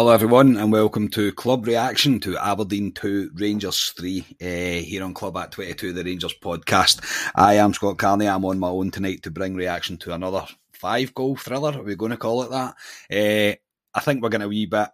Hello, 0.00 0.12
everyone, 0.12 0.56
and 0.56 0.72
welcome 0.72 1.08
to 1.10 1.30
Club 1.32 1.66
Reaction 1.66 2.20
to 2.20 2.38
Aberdeen 2.38 2.90
2, 2.92 3.32
Rangers 3.34 3.92
3, 3.98 4.24
uh, 4.40 4.44
here 4.82 5.04
on 5.04 5.12
Club 5.12 5.36
at 5.36 5.52
22, 5.52 5.92
the 5.92 6.02
Rangers 6.02 6.32
podcast. 6.42 7.02
I 7.34 7.56
am 7.56 7.74
Scott 7.74 7.98
Carney. 7.98 8.26
I'm 8.26 8.46
on 8.46 8.58
my 8.58 8.68
own 8.68 8.90
tonight 8.90 9.24
to 9.24 9.30
bring 9.30 9.54
reaction 9.54 9.98
to 9.98 10.14
another 10.14 10.46
five 10.72 11.14
goal 11.14 11.36
thriller. 11.36 11.78
Are 11.78 11.82
we 11.82 11.96
going 11.96 12.12
to 12.12 12.16
call 12.16 12.44
it 12.44 12.50
that? 12.50 12.76
Uh, 13.12 13.56
I 13.94 14.00
think 14.00 14.22
we're 14.22 14.30
going 14.30 14.40
to 14.40 14.48
wee 14.48 14.64
bit 14.64 14.88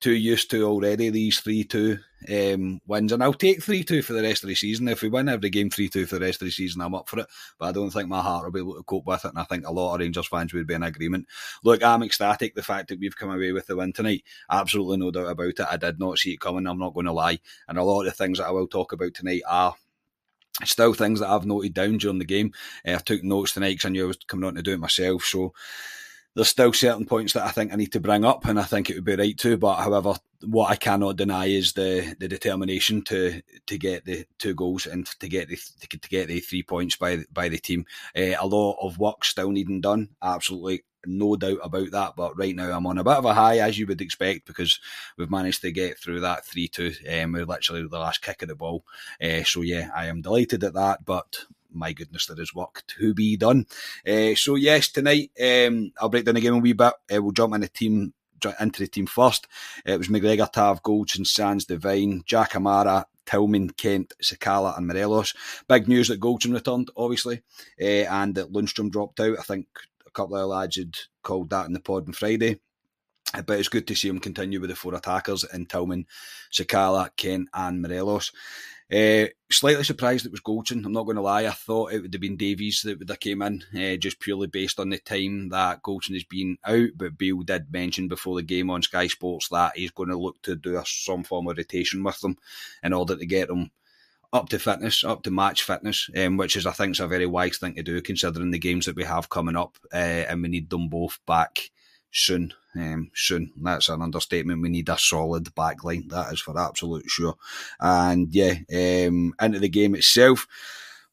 too 0.00 0.14
used 0.14 0.50
to 0.50 0.64
already 0.64 1.10
these 1.10 1.40
3 1.40 1.64
2 1.64 1.98
um, 2.28 2.80
wins. 2.86 3.12
And 3.12 3.22
I'll 3.22 3.32
take 3.32 3.62
3 3.62 3.82
2 3.82 4.02
for 4.02 4.12
the 4.12 4.22
rest 4.22 4.42
of 4.42 4.48
the 4.48 4.54
season. 4.54 4.88
If 4.88 5.02
we 5.02 5.08
win 5.08 5.28
every 5.28 5.50
game 5.50 5.70
3 5.70 5.88
2 5.88 6.06
for 6.06 6.18
the 6.18 6.26
rest 6.26 6.42
of 6.42 6.46
the 6.46 6.52
season, 6.52 6.82
I'm 6.82 6.94
up 6.94 7.08
for 7.08 7.20
it. 7.20 7.26
But 7.58 7.66
I 7.66 7.72
don't 7.72 7.90
think 7.90 8.08
my 8.08 8.20
heart 8.20 8.44
will 8.44 8.52
be 8.52 8.60
able 8.60 8.74
to 8.74 8.82
cope 8.82 9.06
with 9.06 9.24
it. 9.24 9.28
And 9.28 9.38
I 9.38 9.44
think 9.44 9.66
a 9.66 9.72
lot 9.72 9.94
of 9.94 10.00
Rangers 10.00 10.26
fans 10.26 10.52
would 10.52 10.66
be 10.66 10.74
in 10.74 10.82
agreement. 10.82 11.26
Look, 11.64 11.82
I'm 11.82 12.02
ecstatic. 12.02 12.54
The 12.54 12.62
fact 12.62 12.88
that 12.88 13.00
we've 13.00 13.16
come 13.16 13.30
away 13.30 13.52
with 13.52 13.66
the 13.66 13.76
win 13.76 13.92
tonight, 13.92 14.24
absolutely 14.50 14.98
no 14.98 15.10
doubt 15.10 15.30
about 15.30 15.46
it. 15.46 15.60
I 15.60 15.76
did 15.76 15.98
not 15.98 16.18
see 16.18 16.32
it 16.32 16.40
coming. 16.40 16.66
I'm 16.66 16.78
not 16.78 16.94
going 16.94 17.06
to 17.06 17.12
lie. 17.12 17.38
And 17.68 17.78
a 17.78 17.84
lot 17.84 18.00
of 18.00 18.06
the 18.06 18.12
things 18.12 18.38
that 18.38 18.46
I 18.46 18.50
will 18.50 18.68
talk 18.68 18.92
about 18.92 19.14
tonight 19.14 19.42
are 19.48 19.74
still 20.64 20.94
things 20.94 21.20
that 21.20 21.28
I've 21.28 21.46
noted 21.46 21.74
down 21.74 21.98
during 21.98 22.18
the 22.18 22.24
game. 22.24 22.52
Uh, 22.86 22.94
I 22.94 22.98
took 22.98 23.22
notes 23.22 23.52
tonight 23.52 23.72
because 23.72 23.86
I 23.86 23.88
knew 23.90 24.04
I 24.04 24.08
was 24.08 24.18
coming 24.26 24.46
on 24.46 24.54
to 24.54 24.62
do 24.62 24.72
it 24.72 24.80
myself. 24.80 25.24
So 25.24 25.52
there's 26.36 26.48
still 26.48 26.72
certain 26.74 27.06
points 27.06 27.32
that 27.32 27.46
I 27.46 27.50
think 27.50 27.72
I 27.72 27.76
need 27.76 27.92
to 27.92 28.00
bring 28.00 28.24
up, 28.24 28.44
and 28.44 28.60
I 28.60 28.64
think 28.64 28.90
it 28.90 28.94
would 28.94 29.04
be 29.06 29.16
right 29.16 29.36
to. 29.38 29.56
But 29.56 29.76
however, 29.76 30.14
what 30.44 30.70
I 30.70 30.76
cannot 30.76 31.16
deny 31.16 31.46
is 31.46 31.72
the 31.72 32.14
the 32.20 32.28
determination 32.28 33.02
to 33.04 33.40
to 33.66 33.78
get 33.78 34.04
the 34.04 34.26
two 34.38 34.54
goals 34.54 34.86
and 34.86 35.06
to 35.18 35.28
get 35.28 35.48
the 35.48 35.56
to 35.56 36.08
get 36.10 36.28
the 36.28 36.40
three 36.40 36.62
points 36.62 36.96
by 36.96 37.24
by 37.32 37.48
the 37.48 37.56
team. 37.56 37.86
Uh, 38.14 38.34
a 38.38 38.46
lot 38.46 38.76
of 38.82 38.98
work 38.98 39.24
still 39.24 39.50
needing 39.50 39.80
done. 39.80 40.10
Absolutely 40.22 40.82
no 41.06 41.36
doubt 41.36 41.60
about 41.62 41.90
that. 41.92 42.16
But 42.16 42.36
right 42.36 42.54
now 42.54 42.76
I'm 42.76 42.86
on 42.86 42.98
a 42.98 43.04
bit 43.04 43.14
of 43.14 43.24
a 43.24 43.32
high, 43.32 43.58
as 43.58 43.78
you 43.78 43.86
would 43.86 44.00
expect, 44.00 44.46
because 44.46 44.78
we've 45.16 45.30
managed 45.30 45.62
to 45.62 45.72
get 45.72 45.98
through 45.98 46.20
that 46.20 46.44
3 46.44 46.68
2. 46.68 46.92
Um, 47.22 47.32
we're 47.32 47.44
literally 47.46 47.86
the 47.86 47.98
last 47.98 48.22
kick 48.22 48.42
of 48.42 48.48
the 48.48 48.54
ball. 48.54 48.84
Uh, 49.22 49.44
so, 49.44 49.62
yeah, 49.62 49.90
I 49.94 50.06
am 50.06 50.20
delighted 50.20 50.64
at 50.64 50.74
that. 50.74 51.04
But 51.04 51.46
my 51.72 51.92
goodness, 51.92 52.26
there 52.26 52.40
is 52.40 52.54
work 52.54 52.82
to 52.86 53.14
be 53.14 53.36
done. 53.36 53.66
Uh, 54.06 54.34
so 54.34 54.54
yes, 54.54 54.88
tonight 54.88 55.30
um, 55.42 55.92
I'll 56.00 56.08
break 56.08 56.24
down 56.24 56.34
the 56.34 56.40
game 56.40 56.54
a 56.54 56.58
wee 56.58 56.72
bit. 56.72 56.94
Uh, 57.12 57.22
we'll 57.22 57.32
jump 57.32 57.54
in 57.54 57.60
the 57.60 57.68
team 57.68 58.12
into 58.60 58.82
the 58.82 58.88
team 58.88 59.06
first. 59.06 59.46
Uh, 59.88 59.92
it 59.92 59.98
was 59.98 60.08
McGregor, 60.08 60.50
Tav, 60.50 60.82
Goldson, 60.82 61.26
Sands, 61.26 61.64
Devine, 61.64 62.22
Jack 62.26 62.52
Kamara, 62.52 63.04
Tillman, 63.24 63.70
Kent, 63.70 64.12
Sakala, 64.22 64.76
and 64.76 64.86
Morelos. 64.86 65.34
Big 65.68 65.88
news 65.88 66.08
that 66.08 66.20
Goldson 66.20 66.52
returned, 66.52 66.90
obviously, 66.96 67.42
and 67.78 68.34
that 68.34 68.52
Lundstram 68.52 68.90
dropped 68.90 69.20
out. 69.20 69.38
I 69.38 69.42
think 69.42 69.66
a 70.06 70.10
couple 70.10 70.36
of 70.36 70.48
lads 70.48 70.76
had 70.76 70.96
called 71.22 71.50
that 71.50 71.66
in 71.66 71.72
the 71.72 71.80
pod 71.80 72.06
on 72.06 72.12
Friday. 72.12 72.60
But 73.32 73.58
it's 73.58 73.68
good 73.68 73.88
to 73.88 73.94
see 73.96 74.08
him 74.08 74.20
continue 74.20 74.60
with 74.60 74.70
the 74.70 74.76
four 74.76 74.94
attackers 74.94 75.44
in 75.52 75.66
Tillman, 75.66 76.06
Sakala, 76.52 77.10
Kent, 77.16 77.48
and 77.52 77.82
Morelos. 77.82 78.30
Uh, 78.92 79.26
slightly 79.50 79.82
surprised 79.82 80.26
it 80.26 80.30
was 80.32 80.40
Goldson. 80.40 80.84
I'm 80.84 80.92
not 80.92 81.04
going 81.04 81.16
to 81.16 81.22
lie. 81.22 81.46
I 81.46 81.50
thought 81.50 81.92
it 81.92 82.02
would 82.02 82.14
have 82.14 82.20
been 82.20 82.36
Davies 82.36 82.82
that 82.82 83.00
would 83.00 83.08
have 83.08 83.18
came 83.18 83.42
in, 83.42 83.64
uh, 83.76 83.96
just 83.96 84.20
purely 84.20 84.46
based 84.46 84.78
on 84.78 84.90
the 84.90 84.98
time 84.98 85.48
that 85.48 85.82
Goldson 85.82 86.14
has 86.14 86.22
been 86.22 86.56
out. 86.64 86.90
But 86.96 87.18
Beale 87.18 87.42
did 87.42 87.72
mention 87.72 88.06
before 88.06 88.36
the 88.36 88.42
game 88.42 88.70
on 88.70 88.82
Sky 88.82 89.08
Sports 89.08 89.48
that 89.48 89.76
he's 89.76 89.90
going 89.90 90.10
to 90.10 90.16
look 90.16 90.40
to 90.42 90.54
do 90.54 90.80
some 90.86 91.24
form 91.24 91.48
of 91.48 91.56
rotation 91.56 92.04
with 92.04 92.20
them 92.20 92.38
in 92.84 92.92
order 92.92 93.16
to 93.16 93.26
get 93.26 93.48
them 93.48 93.72
up 94.32 94.48
to 94.50 94.58
fitness, 94.58 95.02
up 95.02 95.24
to 95.24 95.32
match 95.32 95.64
fitness, 95.64 96.08
um, 96.16 96.36
which 96.36 96.56
is 96.56 96.64
I 96.64 96.72
think 96.72 96.92
is 96.92 97.00
a 97.00 97.08
very 97.08 97.26
wise 97.26 97.58
thing 97.58 97.74
to 97.74 97.82
do 97.82 98.00
considering 98.00 98.52
the 98.52 98.58
games 98.58 98.86
that 98.86 98.96
we 98.96 99.04
have 99.04 99.30
coming 99.30 99.56
up, 99.56 99.78
uh, 99.92 99.96
and 99.96 100.42
we 100.42 100.48
need 100.48 100.70
them 100.70 100.88
both 100.88 101.18
back 101.26 101.70
soon. 102.10 102.52
Um, 102.74 103.10
soon. 103.14 103.52
That's 103.56 103.88
an 103.88 104.02
understatement. 104.02 104.62
We 104.62 104.68
need 104.68 104.88
a 104.88 104.98
solid 104.98 105.54
back 105.54 105.82
line. 105.84 106.08
That 106.08 106.32
is 106.32 106.40
for 106.40 106.58
absolute 106.58 107.08
sure. 107.08 107.36
And 107.80 108.34
yeah, 108.34 108.54
um, 108.72 109.34
into 109.40 109.58
the 109.58 109.68
game 109.68 109.94
itself. 109.94 110.46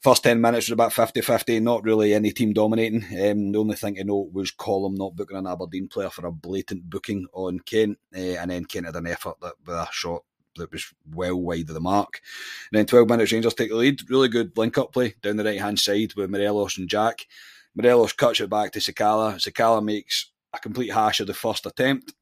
First 0.01 0.23
10 0.23 0.41
minutes 0.41 0.67
was 0.67 0.73
about 0.73 0.91
50 0.91 1.21
50, 1.21 1.61
not 1.61 1.85
really 1.85 2.13
any 2.13 2.31
team 2.31 2.51
dominating. 2.51 3.03
Um, 3.03 3.53
the 3.53 3.59
only 3.59 3.77
thing 3.77 3.95
to 3.95 4.03
note 4.03 4.33
was 4.33 4.51
Collum 4.51 4.95
not 4.95 5.15
booking 5.15 5.37
an 5.37 5.47
Aberdeen 5.47 5.87
player 5.87 6.09
for 6.09 6.25
a 6.25 6.31
blatant 6.31 6.89
booking 6.89 7.25
on 7.31 7.61
Kent, 7.61 7.97
uh, 8.13 8.19
and 8.19 8.51
then 8.51 8.65
Kent 8.65 8.87
had 8.87 8.97
an 8.97 9.07
effort 9.07 9.39
that, 9.41 9.53
with 9.65 9.77
a 9.77 9.87
shot 9.93 10.23
that 10.57 10.73
was 10.73 10.93
well 11.13 11.39
wide 11.39 11.69
of 11.69 11.73
the 11.73 11.79
mark. 11.79 12.19
And 12.71 12.79
then 12.79 12.85
12 12.85 13.07
minutes, 13.07 13.31
Rangers 13.31 13.53
take 13.53 13.69
the 13.69 13.77
lead. 13.77 14.09
Really 14.09 14.27
good 14.27 14.57
link 14.57 14.77
up 14.77 14.91
play 14.91 15.15
down 15.21 15.37
the 15.37 15.45
right 15.45 15.61
hand 15.61 15.79
side 15.79 16.13
with 16.15 16.29
Morelos 16.29 16.77
and 16.77 16.89
Jack. 16.89 17.25
Morelos 17.73 18.11
cuts 18.11 18.41
it 18.41 18.49
back 18.49 18.73
to 18.73 18.79
Sakala. 18.79 19.35
Sakala 19.35 19.81
makes 19.83 20.32
a 20.53 20.59
complete 20.59 20.93
hash 20.93 21.19
of 21.19 21.27
the 21.27 21.33
first 21.33 21.65
attempt. 21.65 22.13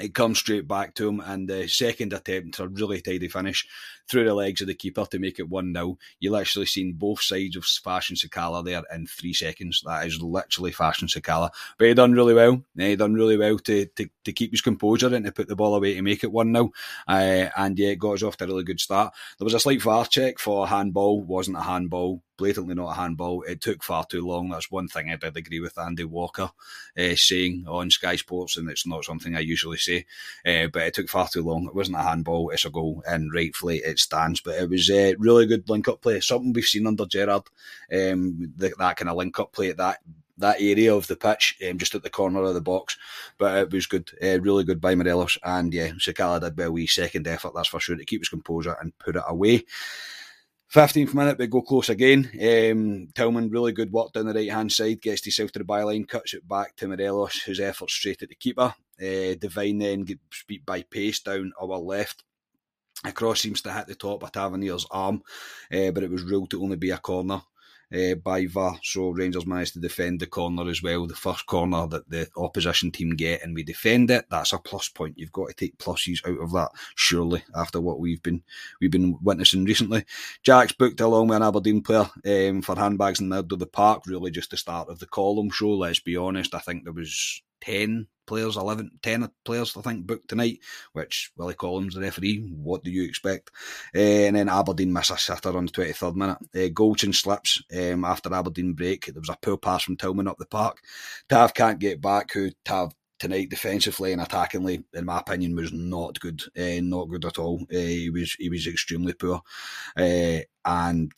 It 0.00 0.14
comes 0.14 0.38
straight 0.38 0.68
back 0.68 0.94
to 0.94 1.08
him, 1.08 1.20
and 1.20 1.48
the 1.48 1.68
second 1.68 2.12
attempt, 2.12 2.60
a 2.60 2.68
really 2.68 3.00
tidy 3.00 3.28
finish 3.28 3.66
through 4.10 4.24
the 4.24 4.34
legs 4.34 4.60
of 4.60 4.66
the 4.66 4.74
keeper 4.74 5.06
to 5.06 5.18
make 5.18 5.38
it 5.38 5.48
1 5.48 5.72
0. 5.72 5.98
You 6.18 6.32
literally 6.32 6.66
seen 6.66 6.92
both 6.94 7.22
sides 7.22 7.56
of 7.56 7.64
Fashion 7.64 8.16
Sakala 8.16 8.64
there 8.64 8.82
in 8.92 9.06
three 9.06 9.32
seconds. 9.32 9.82
That 9.86 10.06
is 10.06 10.20
literally 10.20 10.72
Fashion 10.72 11.08
Sakala. 11.08 11.50
But 11.78 11.88
he 11.88 11.94
done 11.94 12.12
really 12.12 12.34
well. 12.34 12.62
He 12.76 12.96
done 12.96 13.14
really 13.14 13.36
well 13.36 13.58
to, 13.58 13.86
to, 13.86 14.08
to 14.24 14.32
keep 14.32 14.50
his 14.50 14.60
composure 14.60 15.14
and 15.14 15.24
to 15.24 15.32
put 15.32 15.48
the 15.48 15.56
ball 15.56 15.74
away 15.74 15.94
to 15.94 16.02
make 16.02 16.24
it 16.24 16.32
1 16.32 16.52
0. 16.52 16.72
Uh, 17.06 17.48
and 17.56 17.78
yeah, 17.78 17.90
it 17.90 17.98
got 17.98 18.14
us 18.14 18.22
off 18.22 18.36
to 18.38 18.44
a 18.44 18.46
really 18.48 18.64
good 18.64 18.80
start. 18.80 19.14
There 19.38 19.44
was 19.44 19.54
a 19.54 19.60
slight 19.60 19.82
VAR 19.82 20.06
check 20.06 20.38
for 20.38 20.64
a 20.64 20.68
handball, 20.68 21.22
wasn't 21.22 21.58
a 21.58 21.62
handball 21.62 22.22
blatantly 22.40 22.74
not 22.74 22.92
a 22.92 22.94
handball. 22.94 23.42
It 23.42 23.60
took 23.60 23.84
far 23.84 24.06
too 24.06 24.26
long. 24.26 24.48
That's 24.48 24.70
one 24.70 24.88
thing 24.88 25.10
I 25.10 25.16
did 25.16 25.36
agree 25.36 25.60
with 25.60 25.78
Andy 25.78 26.04
Walker 26.04 26.50
uh, 26.98 27.14
saying 27.14 27.66
on 27.68 27.90
Sky 27.90 28.16
Sports, 28.16 28.56
and 28.56 28.70
it's 28.70 28.86
not 28.86 29.04
something 29.04 29.36
I 29.36 29.40
usually 29.40 29.76
say. 29.76 30.06
Uh, 30.44 30.68
but 30.72 30.82
it 30.82 30.94
took 30.94 31.10
far 31.10 31.28
too 31.28 31.44
long. 31.44 31.66
It 31.66 31.74
wasn't 31.74 31.98
a 31.98 32.02
handball. 32.02 32.48
It's 32.48 32.64
a 32.64 32.70
goal, 32.70 33.02
and 33.06 33.30
rightfully 33.32 33.78
it 33.78 33.99
stands. 34.00 34.40
But 34.40 34.56
it 34.60 34.68
was 34.68 34.90
a 34.90 35.14
really 35.18 35.46
good 35.46 35.68
link 35.68 35.88
up 35.88 36.00
play. 36.02 36.20
Something 36.20 36.52
we've 36.52 36.64
seen 36.64 36.86
under 36.86 37.06
Gerrard, 37.06 37.44
Um, 37.92 38.52
the, 38.56 38.72
that 38.78 38.96
kind 38.96 39.08
of 39.08 39.16
link 39.16 39.38
up 39.38 39.52
play 39.52 39.70
at 39.70 39.76
that 39.78 39.98
that 40.40 40.60
area 40.60 40.94
of 40.94 41.06
the 41.06 41.16
pitch, 41.16 41.56
um, 41.68 41.78
just 41.78 41.94
at 41.94 42.02
the 42.02 42.10
corner 42.10 42.42
of 42.42 42.54
the 42.54 42.60
box. 42.60 42.96
But 43.38 43.58
it 43.58 43.70
was 43.70 43.86
good, 43.86 44.10
uh, 44.22 44.40
really 44.40 44.64
good 44.64 44.80
by 44.80 44.94
Morelos. 44.94 45.38
And 45.44 45.72
yeah, 45.72 45.90
Sakala 45.90 46.40
did 46.40 46.58
a 46.58 46.72
wee 46.72 46.86
second 46.86 47.28
effort, 47.28 47.52
that's 47.54 47.68
for 47.68 47.78
sure, 47.78 47.96
to 47.96 48.04
keep 48.04 48.22
his 48.22 48.28
composure 48.28 48.76
and 48.80 48.98
put 48.98 49.16
it 49.16 49.22
away. 49.26 49.64
15th 50.72 51.14
minute, 51.14 51.36
we 51.36 51.48
go 51.48 51.62
close 51.62 51.88
again. 51.88 52.30
Um, 52.34 53.08
Tillman, 53.14 53.50
really 53.50 53.72
good 53.72 53.92
work 53.92 54.12
down 54.12 54.26
the 54.26 54.34
right 54.34 54.50
hand 54.50 54.70
side, 54.70 55.00
gets 55.00 55.24
himself 55.24 55.50
to 55.52 55.58
the 55.58 55.64
byline, 55.64 56.08
cuts 56.08 56.32
it 56.32 56.46
back 56.46 56.76
to 56.76 56.86
Morelos, 56.86 57.42
whose 57.42 57.58
effort 57.58 57.90
straight 57.90 58.22
at 58.22 58.28
the 58.28 58.36
keeper. 58.36 58.74
Uh, 59.00 59.34
Devine 59.38 59.78
then 59.78 60.02
gets 60.02 60.44
beat 60.46 60.64
by 60.64 60.82
pace 60.82 61.18
down 61.20 61.52
our 61.60 61.78
left. 61.78 62.22
A 63.04 63.12
cross 63.12 63.40
seems 63.40 63.62
to 63.62 63.72
hit 63.72 63.86
the 63.86 63.94
top 63.94 64.22
of 64.22 64.32
Tavernier's 64.32 64.86
arm, 64.90 65.22
uh, 65.72 65.90
but 65.90 66.02
it 66.02 66.10
was 66.10 66.22
ruled 66.22 66.50
to 66.50 66.62
only 66.62 66.76
be 66.76 66.90
a 66.90 66.98
corner 66.98 67.42
uh, 67.94 68.14
by 68.16 68.46
VAR. 68.46 68.78
So 68.82 69.10
Rangers 69.10 69.46
managed 69.46 69.74
to 69.74 69.80
defend 69.80 70.20
the 70.20 70.26
corner 70.26 70.68
as 70.68 70.82
well, 70.82 71.06
the 71.06 71.14
first 71.14 71.46
corner 71.46 71.86
that 71.88 72.08
the 72.08 72.28
opposition 72.36 72.90
team 72.90 73.16
get, 73.16 73.42
and 73.42 73.54
we 73.54 73.62
defend 73.62 74.10
it. 74.10 74.26
That's 74.30 74.52
a 74.52 74.58
plus 74.58 74.88
point. 74.88 75.18
You've 75.18 75.32
got 75.32 75.48
to 75.48 75.54
take 75.54 75.78
pluses 75.78 76.26
out 76.28 76.42
of 76.42 76.52
that, 76.52 76.70
surely, 76.94 77.42
after 77.54 77.80
what 77.80 78.00
we've 78.00 78.22
been 78.22 78.42
we've 78.80 78.90
been 78.90 79.18
witnessing 79.22 79.64
recently. 79.64 80.04
Jack's 80.42 80.72
booked 80.72 81.00
along 81.00 81.28
with 81.28 81.36
an 81.36 81.42
Aberdeen 81.42 81.82
player 81.82 82.10
um, 82.26 82.62
for 82.62 82.76
handbags 82.76 83.20
in 83.20 83.28
the 83.28 83.36
middle 83.36 83.54
of 83.54 83.60
the 83.60 83.66
park. 83.66 84.02
Really, 84.06 84.30
just 84.30 84.50
the 84.50 84.56
start 84.56 84.88
of 84.88 84.98
the 84.98 85.06
Collum 85.06 85.50
show. 85.50 85.70
Let's 85.70 86.00
be 86.00 86.16
honest. 86.16 86.54
I 86.54 86.58
think 86.58 86.84
there 86.84 86.92
was 86.92 87.42
10 87.62 88.06
players, 88.30 88.56
11, 88.56 88.92
10 89.02 89.28
players, 89.44 89.76
I 89.76 89.80
think, 89.82 90.06
booked 90.06 90.28
tonight, 90.28 90.60
which 90.92 91.32
Willie 91.36 91.54
Collum, 91.54 91.90
the 91.90 92.00
referee, 92.00 92.38
what 92.54 92.84
do 92.84 92.90
you 92.90 93.02
expect? 93.02 93.50
Uh, 93.94 93.98
and 93.98 94.36
then 94.36 94.48
Aberdeen 94.48 94.92
miss 94.92 95.10
a 95.10 95.18
sitter 95.18 95.56
on 95.56 95.66
the 95.66 95.72
23rd 95.72 96.14
minute. 96.14 96.38
Uh, 96.54 96.72
Goldson 96.72 97.12
slips 97.12 97.60
um, 97.76 98.04
after 98.04 98.32
Aberdeen 98.32 98.74
break. 98.74 99.06
There 99.06 99.20
was 99.20 99.28
a 99.28 99.38
poor 99.42 99.56
pass 99.58 99.82
from 99.82 99.96
Tillman 99.96 100.28
up 100.28 100.38
the 100.38 100.46
park. 100.46 100.78
Tav 101.28 101.52
can't 101.52 101.80
get 101.80 102.00
back, 102.00 102.32
who 102.32 102.50
Tav 102.64 102.94
tonight 103.18 103.50
defensively 103.50 104.12
and 104.12 104.22
attackingly, 104.22 104.84
in 104.94 105.04
my 105.04 105.18
opinion, 105.18 105.56
was 105.56 105.72
not 105.72 106.18
good. 106.20 106.40
Uh, 106.56 106.80
not 106.82 107.10
good 107.10 107.24
at 107.24 107.38
all. 107.38 107.60
Uh, 107.72 107.76
he 107.76 108.10
was 108.10 108.34
he 108.34 108.48
was 108.48 108.66
extremely 108.66 109.12
poor. 109.12 109.42
Uh, 109.96 110.38
and 110.64 111.12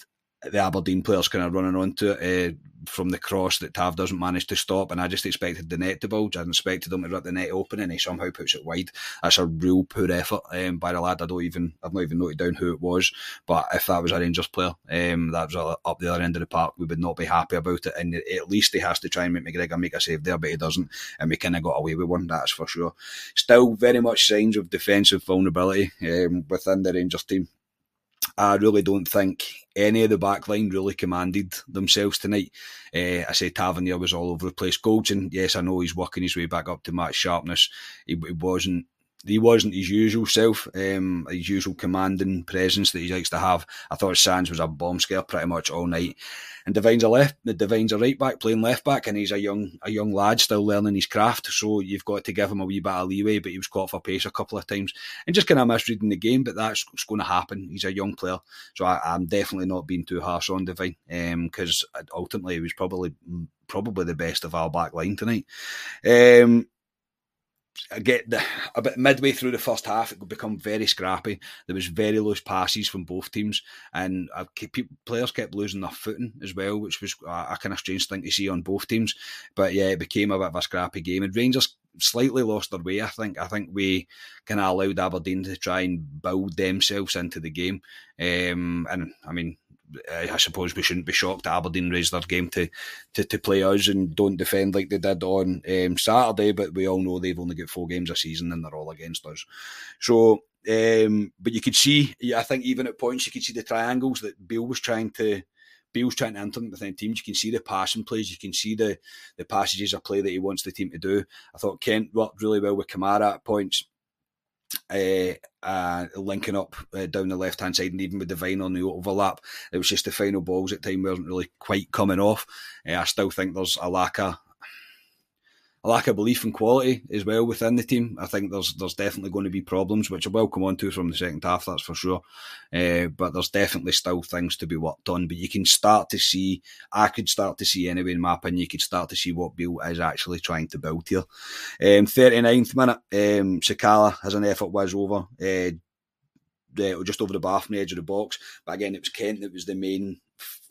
the 0.44 0.58
Aberdeen 0.58 1.02
players 1.02 1.28
kind 1.28 1.44
of 1.44 1.52
running 1.52 1.76
onto 1.76 2.10
it. 2.10 2.52
Uh, 2.52 2.56
from 2.86 3.10
the 3.10 3.18
cross 3.18 3.58
that 3.58 3.74
Tav 3.74 3.96
doesn't 3.96 4.18
manage 4.18 4.46
to 4.48 4.56
stop, 4.56 4.90
and 4.90 5.00
I 5.00 5.08
just 5.08 5.26
expected 5.26 5.68
the 5.70 5.78
net 5.78 6.00
to 6.00 6.08
bulge. 6.08 6.36
I 6.36 6.42
expected 6.42 6.92
him 6.92 7.02
to 7.02 7.08
rip 7.08 7.24
the 7.24 7.32
net 7.32 7.50
open, 7.50 7.80
and 7.80 7.92
he 7.92 7.98
somehow 7.98 8.30
puts 8.30 8.54
it 8.54 8.64
wide. 8.64 8.90
That's 9.22 9.38
a 9.38 9.46
real 9.46 9.84
poor 9.84 10.10
effort 10.10 10.42
um, 10.50 10.78
by 10.78 10.92
the 10.92 11.00
lad. 11.00 11.22
I 11.22 11.26
don't 11.26 11.42
even, 11.42 11.74
I've 11.82 11.92
not 11.92 12.02
even 12.02 12.18
noted 12.18 12.38
down 12.38 12.54
who 12.54 12.72
it 12.72 12.80
was, 12.80 13.12
but 13.46 13.66
if 13.74 13.86
that 13.86 14.02
was 14.02 14.12
a 14.12 14.18
Rangers 14.18 14.48
player, 14.48 14.74
um, 14.90 15.30
that 15.30 15.52
was 15.52 15.78
up 15.84 15.98
the 15.98 16.12
other 16.12 16.22
end 16.22 16.36
of 16.36 16.40
the 16.40 16.46
park, 16.46 16.74
we 16.76 16.86
would 16.86 16.98
not 16.98 17.16
be 17.16 17.24
happy 17.24 17.56
about 17.56 17.86
it. 17.86 17.94
And 17.98 18.14
at 18.14 18.50
least 18.50 18.74
he 18.74 18.80
has 18.80 18.98
to 19.00 19.08
try 19.08 19.24
and 19.24 19.34
make 19.34 19.44
McGregor 19.44 19.78
make 19.78 19.94
a 19.94 20.00
save 20.00 20.24
there, 20.24 20.38
but 20.38 20.50
he 20.50 20.56
doesn't, 20.56 20.90
and 21.18 21.30
we 21.30 21.36
kind 21.36 21.56
of 21.56 21.62
got 21.62 21.78
away 21.78 21.94
with 21.94 22.08
one. 22.08 22.26
That's 22.26 22.52
for 22.52 22.66
sure. 22.66 22.94
Still, 23.34 23.74
very 23.74 24.00
much 24.00 24.26
signs 24.26 24.56
of 24.56 24.70
defensive 24.70 25.24
vulnerability 25.24 25.92
um, 26.02 26.44
within 26.48 26.82
the 26.82 26.92
Rangers 26.92 27.24
team. 27.24 27.48
I 28.36 28.54
really 28.56 28.82
don't 28.82 29.06
think 29.06 29.44
any 29.76 30.04
of 30.04 30.10
the 30.10 30.18
back 30.18 30.48
line 30.48 30.70
really 30.70 30.94
commanded 30.94 31.54
themselves 31.68 32.18
tonight. 32.18 32.50
Uh, 32.94 33.24
I 33.28 33.32
say 33.32 33.50
Tavernier 33.50 33.98
was 33.98 34.12
all 34.12 34.30
over 34.30 34.46
the 34.46 34.52
place. 34.52 34.78
Goldson, 34.78 35.28
yes, 35.32 35.56
I 35.56 35.60
know 35.60 35.80
he's 35.80 35.96
working 35.96 36.22
his 36.22 36.36
way 36.36 36.46
back 36.46 36.68
up 36.68 36.82
to 36.84 36.92
match 36.92 37.14
sharpness. 37.14 37.68
He, 38.06 38.14
he 38.14 38.32
wasn't 38.32 38.86
he 39.24 39.38
wasn't 39.38 39.74
his 39.74 39.90
usual 39.90 40.26
self, 40.26 40.68
um, 40.74 41.26
his 41.30 41.48
usual 41.48 41.74
commanding 41.74 42.44
presence 42.44 42.92
that 42.92 43.00
he 43.00 43.12
likes 43.12 43.30
to 43.30 43.38
have. 43.38 43.66
I 43.90 43.96
thought 43.96 44.16
Sands 44.16 44.50
was 44.50 44.60
a 44.60 44.66
bomb 44.66 45.00
scare 45.00 45.22
pretty 45.22 45.46
much 45.46 45.70
all 45.70 45.86
night. 45.86 46.16
And 46.64 46.74
Devine's 46.74 47.02
a 47.02 47.08
left, 47.08 47.36
the 47.44 47.54
Devine's 47.54 47.92
a 47.92 47.98
right 47.98 48.16
back 48.16 48.38
playing 48.38 48.62
left 48.62 48.84
back, 48.84 49.06
and 49.06 49.18
he's 49.18 49.32
a 49.32 49.40
young 49.40 49.72
a 49.82 49.90
young 49.90 50.12
lad 50.12 50.40
still 50.40 50.64
learning 50.64 50.94
his 50.94 51.06
craft. 51.06 51.48
So 51.48 51.80
you've 51.80 52.04
got 52.04 52.24
to 52.24 52.32
give 52.32 52.52
him 52.52 52.60
a 52.60 52.64
wee 52.64 52.78
bit 52.78 52.92
of 52.92 53.08
leeway. 53.08 53.40
But 53.40 53.50
he 53.50 53.58
was 53.58 53.66
caught 53.66 53.90
for 53.90 54.00
pace 54.00 54.26
a 54.26 54.30
couple 54.30 54.58
of 54.58 54.66
times, 54.66 54.92
and 55.26 55.34
just 55.34 55.48
kind 55.48 55.58
of 55.58 55.66
misreading 55.66 56.08
the 56.08 56.16
game. 56.16 56.44
But 56.44 56.54
that's 56.54 56.84
going 56.84 57.18
to 57.18 57.24
happen. 57.24 57.68
He's 57.68 57.84
a 57.84 57.94
young 57.94 58.14
player, 58.14 58.38
so 58.74 58.84
I, 58.84 59.00
am 59.14 59.26
definitely 59.26 59.66
not 59.66 59.88
being 59.88 60.04
too 60.04 60.20
harsh 60.20 60.50
on 60.50 60.64
Devine 60.64 60.96
because 61.08 61.84
um, 61.96 62.06
ultimately 62.14 62.54
he 62.54 62.60
was 62.60 62.74
probably 62.74 63.12
probably 63.66 64.04
the 64.04 64.14
best 64.14 64.44
of 64.44 64.54
our 64.54 64.70
back 64.70 64.94
line 64.94 65.16
tonight. 65.16 65.46
Um, 66.06 66.68
get 68.02 68.28
the 68.28 68.42
about 68.74 68.96
midway 68.96 69.32
through 69.32 69.50
the 69.50 69.58
first 69.58 69.86
half, 69.86 70.12
it 70.12 70.20
would 70.20 70.28
become 70.28 70.58
very 70.58 70.86
scrappy. 70.86 71.40
There 71.66 71.74
was 71.74 71.86
very 71.86 72.20
loose 72.20 72.40
passes 72.40 72.88
from 72.88 73.04
both 73.04 73.30
teams, 73.30 73.62
and 73.92 74.28
players 75.04 75.30
kept 75.30 75.54
losing 75.54 75.80
their 75.80 75.90
footing 75.90 76.32
as 76.42 76.54
well, 76.54 76.78
which 76.78 77.00
was 77.00 77.14
a, 77.26 77.30
a, 77.50 77.58
kind 77.60 77.72
of 77.72 77.78
strange 77.78 78.06
thing 78.06 78.22
to 78.22 78.30
see 78.30 78.48
on 78.48 78.62
both 78.62 78.86
teams. 78.86 79.14
But 79.54 79.74
yeah, 79.74 79.88
it 79.88 79.98
became 79.98 80.30
a 80.30 80.38
bit 80.38 80.48
of 80.48 80.56
a 80.56 80.62
scrappy 80.62 81.00
game, 81.00 81.22
and 81.22 81.34
Rangers 81.34 81.76
slightly 81.98 82.42
lost 82.42 82.70
their 82.70 82.80
way. 82.80 83.00
I 83.00 83.06
think. 83.06 83.38
I 83.38 83.46
think 83.46 83.70
we 83.72 84.08
kind 84.46 84.60
of 84.60 84.70
allowed 84.70 84.98
Aberdeen 84.98 85.42
to 85.44 85.56
try 85.56 85.82
and 85.82 86.22
build 86.22 86.56
themselves 86.56 87.16
into 87.16 87.40
the 87.40 87.50
game, 87.50 87.82
um, 88.20 88.86
and 88.90 89.12
I 89.26 89.32
mean 89.32 89.56
I 90.10 90.36
suppose 90.36 90.74
we 90.74 90.82
shouldn't 90.82 91.06
be 91.06 91.12
shocked 91.12 91.46
Aberdeen 91.46 91.90
raised 91.90 92.12
their 92.12 92.20
game 92.20 92.48
to, 92.50 92.68
to, 93.14 93.24
to 93.24 93.38
play 93.38 93.62
us 93.62 93.88
and 93.88 94.14
don't 94.14 94.36
defend 94.36 94.74
like 94.74 94.88
they 94.88 94.98
did 94.98 95.22
on 95.22 95.62
um, 95.68 95.98
Saturday, 95.98 96.52
but 96.52 96.74
we 96.74 96.88
all 96.88 97.02
know 97.02 97.18
they've 97.18 97.38
only 97.38 97.54
got 97.54 97.70
four 97.70 97.86
games 97.86 98.10
a 98.10 98.16
season 98.16 98.52
and 98.52 98.64
they're 98.64 98.74
all 98.74 98.90
against 98.90 99.26
us. 99.26 99.44
So, 100.00 100.44
um, 100.68 101.32
but 101.40 101.52
you 101.52 101.60
could 101.60 101.76
see, 101.76 102.14
I 102.36 102.42
think 102.42 102.64
even 102.64 102.86
at 102.86 102.98
points, 102.98 103.26
you 103.26 103.32
could 103.32 103.42
see 103.42 103.52
the 103.52 103.62
triangles 103.62 104.20
that 104.20 104.46
Beale 104.46 104.66
was 104.66 104.80
trying 104.80 105.10
to. 105.12 105.42
Beale's 105.92 106.14
trying 106.14 106.32
to 106.32 106.40
implement 106.40 106.72
within 106.72 106.94
teams. 106.94 107.18
You 107.18 107.24
can 107.24 107.34
see 107.34 107.50
the 107.50 107.60
passing 107.60 108.02
plays. 108.02 108.30
You 108.30 108.38
can 108.38 108.54
see 108.54 108.74
the 108.74 108.96
the 109.36 109.44
passages 109.44 109.92
of 109.92 110.02
play 110.02 110.22
that 110.22 110.30
he 110.30 110.38
wants 110.38 110.62
the 110.62 110.72
team 110.72 110.88
to 110.90 110.96
do. 110.96 111.22
I 111.54 111.58
thought 111.58 111.82
Kent 111.82 112.14
worked 112.14 112.40
really 112.40 112.60
well 112.60 112.76
with 112.76 112.86
Kamara 112.86 113.34
at 113.34 113.44
points 113.44 113.84
uh, 114.90 115.34
uh, 115.62 116.06
linking 116.16 116.56
up 116.56 116.76
uh, 116.94 117.06
down 117.06 117.28
the 117.28 117.36
left 117.36 117.60
hand 117.60 117.76
side, 117.76 117.92
and 117.92 118.00
even 118.00 118.18
with 118.18 118.28
Devine 118.28 118.60
on 118.60 118.72
the 118.72 118.82
overlap, 118.82 119.40
it 119.72 119.78
was 119.78 119.88
just 119.88 120.04
the 120.04 120.12
final 120.12 120.40
balls 120.40 120.72
at 120.72 120.82
time 120.82 121.02
wasn't 121.02 121.26
really 121.26 121.50
quite 121.58 121.90
coming 121.92 122.20
off. 122.20 122.46
I 122.86 123.04
still 123.04 123.30
think 123.30 123.54
there's 123.54 123.78
a 123.80 123.88
lack 123.88 124.18
of 124.18 124.36
a 125.84 125.88
lack 125.88 126.06
of 126.06 126.14
belief 126.14 126.44
in 126.44 126.52
quality 126.52 127.02
as 127.12 127.24
well 127.24 127.44
within 127.44 127.74
the 127.74 127.82
team. 127.82 128.16
I 128.20 128.26
think 128.26 128.52
there's 128.52 128.74
there's 128.74 128.94
definitely 128.94 129.30
going 129.30 129.44
to 129.44 129.50
be 129.50 129.62
problems, 129.62 130.10
which 130.10 130.26
I 130.26 130.30
will 130.30 130.46
come 130.46 130.62
on 130.62 130.76
to 130.76 130.90
from 130.92 131.10
the 131.10 131.16
second 131.16 131.42
half, 131.42 131.64
that's 131.64 131.82
for 131.82 131.94
sure. 131.94 132.22
Uh, 132.72 133.06
but 133.06 133.32
there's 133.32 133.50
definitely 133.50 133.92
still 133.92 134.22
things 134.22 134.56
to 134.58 134.66
be 134.66 134.76
worked 134.76 135.08
on. 135.08 135.26
But 135.26 135.38
you 135.38 135.48
can 135.48 135.64
start 135.64 136.10
to 136.10 136.18
see, 136.18 136.62
I 136.92 137.08
could 137.08 137.28
start 137.28 137.58
to 137.58 137.64
see 137.64 137.88
anyway, 137.88 138.12
in 138.12 138.20
my 138.20 138.34
opinion, 138.34 138.60
you 138.60 138.68
could 138.68 138.80
start 138.80 139.10
to 139.10 139.16
see 139.16 139.32
what 139.32 139.56
Beale 139.56 139.80
is 139.80 139.98
actually 139.98 140.38
trying 140.38 140.68
to 140.68 140.78
build 140.78 141.08
here. 141.08 141.24
Um, 141.80 142.06
39th 142.06 142.76
minute, 142.76 142.98
um, 143.12 143.60
Sakala 143.60 144.16
has 144.22 144.34
an 144.34 144.44
effort 144.44 144.66
whiz 144.66 144.94
over. 144.94 145.26
Uh, 145.40 145.72
just 147.04 147.20
over 147.20 147.34
the 147.34 147.40
bar 147.40 147.60
from 147.60 147.74
the 147.74 147.80
edge 147.82 147.92
of 147.92 147.96
the 147.96 148.02
box. 148.02 148.38
But 148.64 148.72
again, 148.72 148.94
it 148.94 149.00
was 149.00 149.10
Kent 149.10 149.42
that 149.42 149.52
was 149.52 149.66
the 149.66 149.74
main 149.74 150.20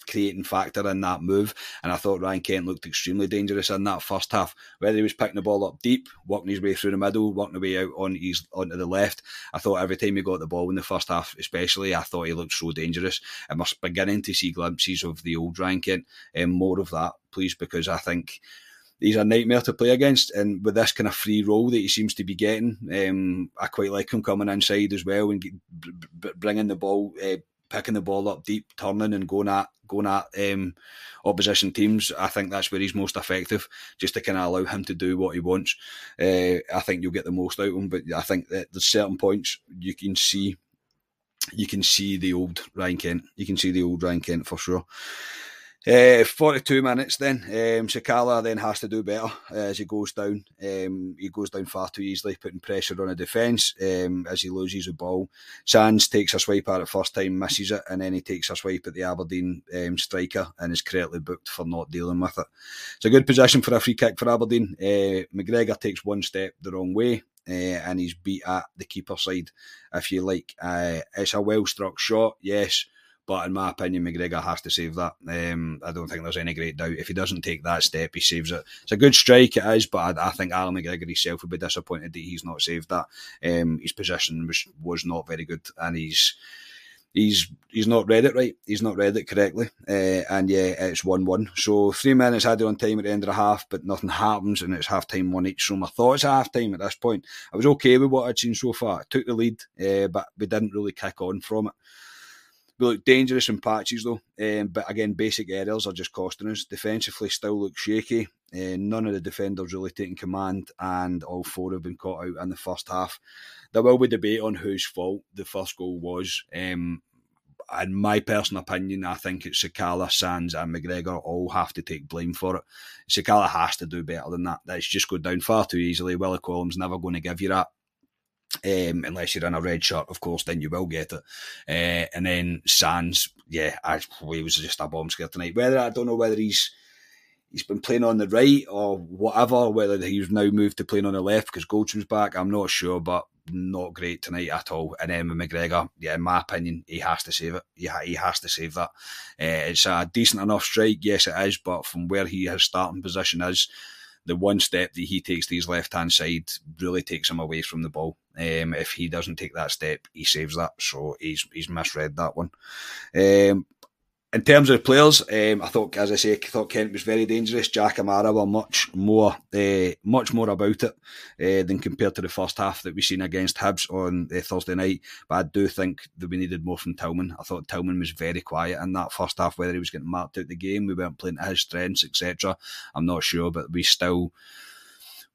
creating 0.07 0.43
factor 0.43 0.87
in 0.89 1.01
that 1.01 1.21
move. 1.21 1.53
And 1.83 1.91
I 1.91 1.95
thought 1.95 2.21
Ryan 2.21 2.41
Kent 2.41 2.65
looked 2.65 2.85
extremely 2.85 3.27
dangerous 3.27 3.69
in 3.69 3.83
that 3.85 4.01
first 4.01 4.31
half. 4.31 4.55
Whether 4.79 4.97
he 4.97 5.03
was 5.03 5.13
picking 5.13 5.35
the 5.35 5.41
ball 5.41 5.65
up 5.65 5.81
deep, 5.81 6.09
working 6.25 6.49
his 6.49 6.61
way 6.61 6.73
through 6.73 6.91
the 6.91 6.97
middle, 6.97 7.33
working 7.33 7.53
the 7.53 7.59
way 7.59 7.77
out 7.77 7.91
on 7.97 8.15
his 8.15 8.47
onto 8.53 8.77
the 8.77 8.85
left, 8.85 9.21
I 9.53 9.59
thought 9.59 9.81
every 9.81 9.97
time 9.97 10.15
he 10.15 10.21
got 10.21 10.39
the 10.39 10.47
ball 10.47 10.69
in 10.69 10.75
the 10.75 10.83
first 10.83 11.09
half, 11.09 11.35
especially, 11.39 11.95
I 11.95 12.01
thought 12.01 12.27
he 12.27 12.33
looked 12.33 12.53
so 12.53 12.71
dangerous. 12.71 13.21
I 13.49 13.55
was 13.55 13.73
beginning 13.73 14.21
to 14.23 14.33
see 14.33 14.51
glimpses 14.51 15.03
of 15.03 15.23
the 15.23 15.35
old 15.35 15.59
Ryan 15.59 15.81
Kent, 15.81 16.05
and 16.33 16.51
more 16.51 16.79
of 16.79 16.89
that, 16.91 17.13
please, 17.31 17.55
because 17.55 17.87
I 17.87 17.97
think 17.97 18.41
he's 18.99 19.15
a 19.15 19.25
nightmare 19.25 19.61
to 19.61 19.73
play 19.73 19.89
against. 19.89 20.31
And 20.31 20.63
with 20.63 20.75
this 20.75 20.91
kind 20.91 21.07
of 21.07 21.15
free 21.15 21.43
role 21.43 21.69
that 21.71 21.77
he 21.77 21.87
seems 21.87 22.13
to 22.15 22.23
be 22.23 22.35
getting, 22.35 22.77
um, 22.93 23.49
I 23.59 23.67
quite 23.67 23.91
like 23.91 24.13
him 24.13 24.23
coming 24.23 24.47
inside 24.47 24.93
as 24.93 25.03
well 25.03 25.31
and 25.31 25.41
get, 25.41 25.53
bringing 26.39 26.67
the 26.67 26.75
ball, 26.75 27.13
uh, 27.21 27.37
picking 27.71 27.93
the 27.93 28.01
ball 28.01 28.27
up 28.27 28.43
deep, 28.43 28.65
turning 28.77 29.13
and 29.13 29.27
going 29.27 29.47
at 29.47 29.67
going 29.87 30.07
at 30.07 30.25
um, 30.37 30.73
opposition 31.25 31.71
teams. 31.71 32.11
I 32.17 32.27
think 32.27 32.49
that's 32.49 32.71
where 32.71 32.81
he's 32.81 32.95
most 32.95 33.17
effective, 33.17 33.67
just 33.99 34.13
to 34.15 34.21
kind 34.21 34.37
of 34.37 34.45
allow 34.45 34.63
him 34.63 34.85
to 34.85 34.93
do 34.93 35.17
what 35.17 35.35
he 35.35 35.41
wants. 35.41 35.75
Uh, 36.19 36.59
I 36.73 36.79
think 36.81 37.01
you'll 37.01 37.11
get 37.11 37.25
the 37.25 37.31
most 37.31 37.59
out 37.59 37.67
of 37.67 37.75
him. 37.75 37.89
But 37.89 38.03
I 38.15 38.21
think 38.21 38.47
that 38.49 38.71
there's 38.71 38.85
certain 38.85 39.17
points 39.17 39.59
you 39.79 39.95
can 39.95 40.15
see. 40.15 40.57
You 41.53 41.67
can 41.67 41.83
see 41.83 42.17
the 42.17 42.33
old 42.33 42.61
Ryan 42.75 42.97
Kent. 42.97 43.23
You 43.35 43.45
can 43.45 43.57
see 43.57 43.71
the 43.71 43.83
old 43.83 44.03
Ryan 44.03 44.21
Kent 44.21 44.47
for 44.47 44.57
sure. 44.57 44.85
Uh, 45.87 46.23
42 46.23 46.83
minutes 46.83 47.17
then. 47.17 47.37
Um, 47.43 47.87
Sakala 47.87 48.43
then 48.43 48.59
has 48.59 48.81
to 48.81 48.87
do 48.87 49.01
better 49.01 49.25
uh, 49.49 49.55
as 49.55 49.79
he 49.79 49.85
goes 49.85 50.13
down. 50.13 50.45
Um, 50.61 51.15
he 51.17 51.29
goes 51.29 51.49
down 51.49 51.65
far 51.65 51.89
too 51.89 52.03
easily, 52.03 52.35
putting 52.35 52.59
pressure 52.59 53.01
on 53.01 53.07
the 53.07 53.15
defence 53.15 53.73
um, 53.81 54.27
as 54.29 54.43
he 54.43 54.51
loses 54.51 54.85
the 54.85 54.93
ball. 54.93 55.27
Sands 55.65 56.07
takes 56.07 56.35
a 56.35 56.39
swipe 56.39 56.69
at 56.69 56.81
it 56.81 56.87
first 56.87 57.15
time, 57.15 57.39
misses 57.39 57.71
it, 57.71 57.81
and 57.89 57.99
then 57.99 58.13
he 58.13 58.21
takes 58.21 58.51
a 58.51 58.55
swipe 58.55 58.85
at 58.85 58.93
the 58.93 59.01
Aberdeen 59.01 59.63
um, 59.73 59.97
striker 59.97 60.51
and 60.59 60.71
is 60.71 60.83
correctly 60.83 61.19
booked 61.19 61.49
for 61.49 61.65
not 61.65 61.89
dealing 61.89 62.19
with 62.19 62.37
it. 62.37 62.47
It's 62.97 63.05
a 63.05 63.09
good 63.09 63.25
position 63.25 63.63
for 63.63 63.73
a 63.73 63.79
free 63.79 63.95
kick 63.95 64.19
for 64.19 64.29
Aberdeen. 64.29 64.75
Uh, 64.79 65.25
McGregor 65.35 65.79
takes 65.79 66.05
one 66.05 66.21
step 66.21 66.53
the 66.61 66.71
wrong 66.71 66.93
way. 66.93 67.23
And 67.47 67.99
he's 67.99 68.13
beat 68.13 68.43
at 68.45 68.65
the 68.77 68.85
keeper 68.85 69.17
side, 69.17 69.49
if 69.93 70.11
you 70.11 70.21
like. 70.21 70.53
It's 70.61 71.33
a 71.33 71.41
well 71.41 71.65
struck 71.65 71.99
shot, 71.99 72.37
yes, 72.39 72.85
but 73.25 73.45
in 73.45 73.53
my 73.53 73.69
opinion, 73.69 74.03
McGregor 74.03 74.43
has 74.43 74.61
to 74.61 74.69
save 74.69 74.95
that. 74.95 75.15
Um, 75.27 75.79
I 75.85 75.91
don't 75.91 76.07
think 76.07 76.23
there's 76.23 76.37
any 76.37 76.53
great 76.53 76.77
doubt. 76.77 76.91
If 76.91 77.07
he 77.07 77.13
doesn't 77.13 77.41
take 77.41 77.63
that 77.63 77.83
step, 77.83 78.11
he 78.13 78.21
saves 78.21 78.51
it. 78.51 78.63
It's 78.83 78.91
a 78.91 78.97
good 78.97 79.15
strike, 79.15 79.57
it 79.57 79.65
is, 79.65 79.85
but 79.85 80.17
I, 80.17 80.27
I 80.27 80.31
think 80.31 80.51
Alan 80.51 80.75
McGregor 80.75 81.05
himself 81.05 81.41
would 81.41 81.51
be 81.51 81.57
disappointed 81.57 82.13
that 82.13 82.19
he's 82.19 82.45
not 82.45 82.61
saved 82.61 82.89
that. 82.89 83.05
Um, 83.43 83.79
his 83.79 83.93
position 83.93 84.47
was, 84.47 84.65
was 84.81 85.05
not 85.05 85.27
very 85.27 85.45
good, 85.45 85.61
and 85.77 85.95
he's 85.95 86.35
he's 87.13 87.51
he's 87.69 87.87
not 87.87 88.07
read 88.07 88.25
it 88.25 88.35
right. 88.35 88.55
He's 88.65 88.81
not 88.81 88.95
read 88.95 89.17
it 89.17 89.27
correctly, 89.27 89.69
uh, 89.87 90.23
and 90.29 90.49
yeah, 90.49 90.73
it's 90.79 91.03
one 91.03 91.25
one. 91.25 91.51
So 91.55 91.91
three 91.91 92.13
minutes 92.13 92.45
added 92.45 92.65
on 92.65 92.75
time 92.75 92.99
at 92.99 93.05
the 93.05 93.11
end 93.11 93.23
of 93.23 93.27
the 93.27 93.33
half, 93.33 93.67
but 93.69 93.85
nothing 93.85 94.09
happens, 94.09 94.61
and 94.61 94.73
it's 94.73 94.87
half 94.87 95.07
time 95.07 95.31
one 95.31 95.47
each. 95.47 95.65
So 95.65 95.75
my 95.75 95.87
thoughts 95.87 96.23
are 96.23 96.37
half 96.37 96.51
time 96.51 96.73
at 96.73 96.79
this 96.79 96.95
point, 96.95 97.25
I 97.53 97.57
was 97.57 97.65
okay 97.65 97.97
with 97.97 98.09
what 98.09 98.27
I'd 98.27 98.39
seen 98.39 98.55
so 98.55 98.73
far. 98.73 99.01
I 99.01 99.03
took 99.09 99.25
the 99.25 99.33
lead, 99.33 99.61
uh, 99.79 100.07
but 100.07 100.27
we 100.37 100.47
didn't 100.47 100.73
really 100.73 100.91
kick 100.91 101.21
on 101.21 101.41
from 101.41 101.67
it. 101.67 101.73
We 102.79 102.87
look 102.87 103.05
dangerous 103.05 103.49
in 103.49 103.59
patches 103.59 104.03
though, 104.03 104.21
um, 104.41 104.67
but 104.67 104.89
again, 104.89 105.13
basic 105.13 105.51
errors 105.51 105.85
are 105.85 105.93
just 105.93 106.11
costing 106.11 106.49
us. 106.49 106.65
Defensively, 106.65 107.29
still 107.29 107.59
look 107.59 107.77
shaky. 107.77 108.27
Uh, 108.53 108.75
none 108.77 109.05
of 109.05 109.13
the 109.13 109.21
defenders 109.21 109.73
really 109.73 109.91
taking 109.91 110.15
command, 110.15 110.71
and 110.79 111.23
all 111.23 111.43
four 111.43 111.73
have 111.73 111.83
been 111.83 111.95
caught 111.95 112.25
out 112.25 112.41
in 112.41 112.49
the 112.49 112.55
first 112.55 112.89
half. 112.89 113.19
There 113.71 113.83
will 113.83 113.97
be 113.97 114.07
debate 114.07 114.41
on 114.41 114.55
whose 114.55 114.85
fault 114.85 115.23
the 115.33 115.45
first 115.45 115.77
goal 115.77 115.99
was. 115.99 116.43
Um, 116.55 117.01
in 117.81 117.93
my 117.93 118.19
personal 118.19 118.61
opinion, 118.61 119.05
I 119.05 119.13
think 119.13 119.45
it's 119.45 119.63
Sakala, 119.63 120.11
Sands, 120.11 120.53
and 120.53 120.75
McGregor 120.75 121.21
all 121.23 121.49
have 121.49 121.71
to 121.73 121.81
take 121.81 122.07
blame 122.07 122.33
for 122.33 122.57
it. 122.57 122.63
Sakala 123.09 123.47
has 123.47 123.77
to 123.77 123.85
do 123.85 124.03
better 124.03 124.29
than 124.29 124.43
that. 124.43 124.59
That's 124.65 124.85
just 124.87 125.07
go 125.07 125.17
down 125.17 125.41
far 125.41 125.65
too 125.65 125.77
easily. 125.77 126.15
Willie 126.15 126.39
Collum's 126.39 126.77
never 126.77 126.97
going 126.97 127.13
to 127.13 127.21
give 127.21 127.39
you 127.41 127.49
that. 127.49 127.67
Um, 128.65 129.03
unless 129.05 129.35
you're 129.35 129.45
in 129.45 129.53
a 129.53 129.61
red 129.61 129.83
shirt, 129.83 130.07
of 130.09 130.19
course, 130.19 130.43
then 130.43 130.61
you 130.61 130.69
will 130.69 130.85
get 130.85 131.13
it. 131.13 131.21
Uh, 131.67 132.07
and 132.13 132.25
then 132.25 132.61
Sands, 132.65 133.29
yeah, 133.47 133.77
I, 133.83 133.99
he 134.31 134.43
was 134.43 134.55
just 134.55 134.79
a 134.79 134.87
bomb 134.87 135.09
scare 135.09 135.27
tonight. 135.27 135.55
Whether 135.55 135.79
I 135.79 135.89
don't 135.89 136.05
know 136.05 136.15
whether 136.15 136.35
he's 136.35 136.71
he's 137.51 137.63
been 137.63 137.81
playing 137.81 138.03
on 138.03 138.17
the 138.17 138.27
right 138.27 138.65
or 138.69 138.97
whatever, 138.97 139.69
whether 139.69 139.97
he's 139.97 140.31
now 140.31 140.49
moved 140.49 140.77
to 140.77 140.85
playing 140.85 141.05
on 141.05 141.13
the 141.13 141.21
left 141.21 141.47
because 141.47 141.65
Goldson's 141.65 142.05
back, 142.05 142.35
I'm 142.35 142.49
not 142.49 142.69
sure. 142.69 142.99
But 142.99 143.25
not 143.49 143.93
great 143.93 144.21
tonight 144.21 144.49
at 144.49 144.71
all. 144.71 144.95
And 144.99 145.09
then 145.09 145.27
McGregor, 145.27 145.89
yeah, 145.99 146.15
in 146.15 146.21
my 146.21 146.39
opinion, 146.41 146.83
he 146.87 146.99
has 146.99 147.23
to 147.23 147.31
save 147.31 147.55
it. 147.55 147.63
He, 147.73 147.87
ha- 147.87 148.01
he 148.03 148.15
has 148.15 148.39
to 148.41 148.49
save 148.49 148.75
that. 148.75 148.89
Uh, 149.39 149.69
it's 149.69 149.85
a 149.85 150.09
decent 150.11 150.41
enough 150.41 150.63
strike, 150.63 150.99
yes, 151.01 151.27
it 151.27 151.33
is, 151.47 151.57
but 151.57 151.85
from 151.85 152.07
where 152.07 152.25
he 152.25 152.45
his 152.45 152.63
starting 152.63 153.01
position 153.01 153.41
is, 153.41 153.67
the 154.25 154.35
one 154.35 154.59
step 154.59 154.93
that 154.93 155.01
he 155.01 155.19
takes 155.21 155.47
to 155.47 155.55
his 155.55 155.67
left 155.67 155.93
hand 155.93 156.13
side 156.13 156.49
really 156.79 157.01
takes 157.01 157.29
him 157.29 157.39
away 157.39 157.61
from 157.61 157.81
the 157.81 157.89
ball. 157.89 158.17
Um, 158.37 158.73
if 158.73 158.91
he 158.93 159.07
doesn't 159.07 159.37
take 159.37 159.53
that 159.53 159.71
step, 159.71 160.07
he 160.13 160.23
saves 160.23 160.55
that. 160.55 160.71
So 160.79 161.15
he's 161.19 161.47
he's 161.53 161.69
misread 161.69 162.15
that 162.15 162.35
one. 162.35 162.51
Um, 163.15 163.65
in 164.33 164.43
terms 164.43 164.69
of 164.69 164.83
players, 164.85 165.21
um, 165.29 165.61
I 165.61 165.67
thought, 165.67 165.97
as 165.97 166.09
I 166.09 166.15
say, 166.15 166.33
I 166.33 166.37
thought 166.37 166.69
Kent 166.69 166.93
was 166.93 167.03
very 167.03 167.25
dangerous. 167.25 167.67
Jack 167.67 167.97
Kamara 167.97 168.33
were 168.33 168.45
much 168.45 168.89
more, 168.95 169.35
uh, 169.53 169.91
much 170.05 170.33
more 170.33 170.49
about 170.49 170.83
it 170.83 170.93
uh, 170.93 171.67
than 171.67 171.79
compared 171.79 172.15
to 172.15 172.21
the 172.21 172.29
first 172.29 172.57
half 172.57 172.81
that 172.83 172.95
we 172.95 173.01
seen 173.01 173.21
against 173.21 173.57
Hibs 173.57 173.91
on 173.91 174.29
uh, 174.33 174.39
Thursday 174.39 174.75
night. 174.75 175.01
But 175.27 175.35
I 175.35 175.43
do 175.43 175.67
think 175.67 176.07
that 176.17 176.29
we 176.29 176.37
needed 176.37 176.63
more 176.63 176.77
from 176.77 176.95
Tillman. 176.95 177.35
I 177.37 177.43
thought 177.43 177.67
Tillman 177.67 177.99
was 177.99 178.11
very 178.11 178.39
quiet 178.39 178.81
in 178.81 178.93
that 178.93 179.11
first 179.11 179.37
half. 179.37 179.57
Whether 179.57 179.73
he 179.73 179.79
was 179.79 179.89
getting 179.89 180.09
marked 180.09 180.37
out 180.37 180.47
the 180.47 180.55
game, 180.55 180.85
we 180.85 180.93
weren't 180.93 181.17
playing 181.17 181.35
to 181.35 181.43
his 181.43 181.61
strengths, 181.61 182.05
etc. 182.05 182.55
I'm 182.95 183.05
not 183.05 183.23
sure, 183.23 183.51
but 183.51 183.69
we 183.69 183.83
still 183.83 184.31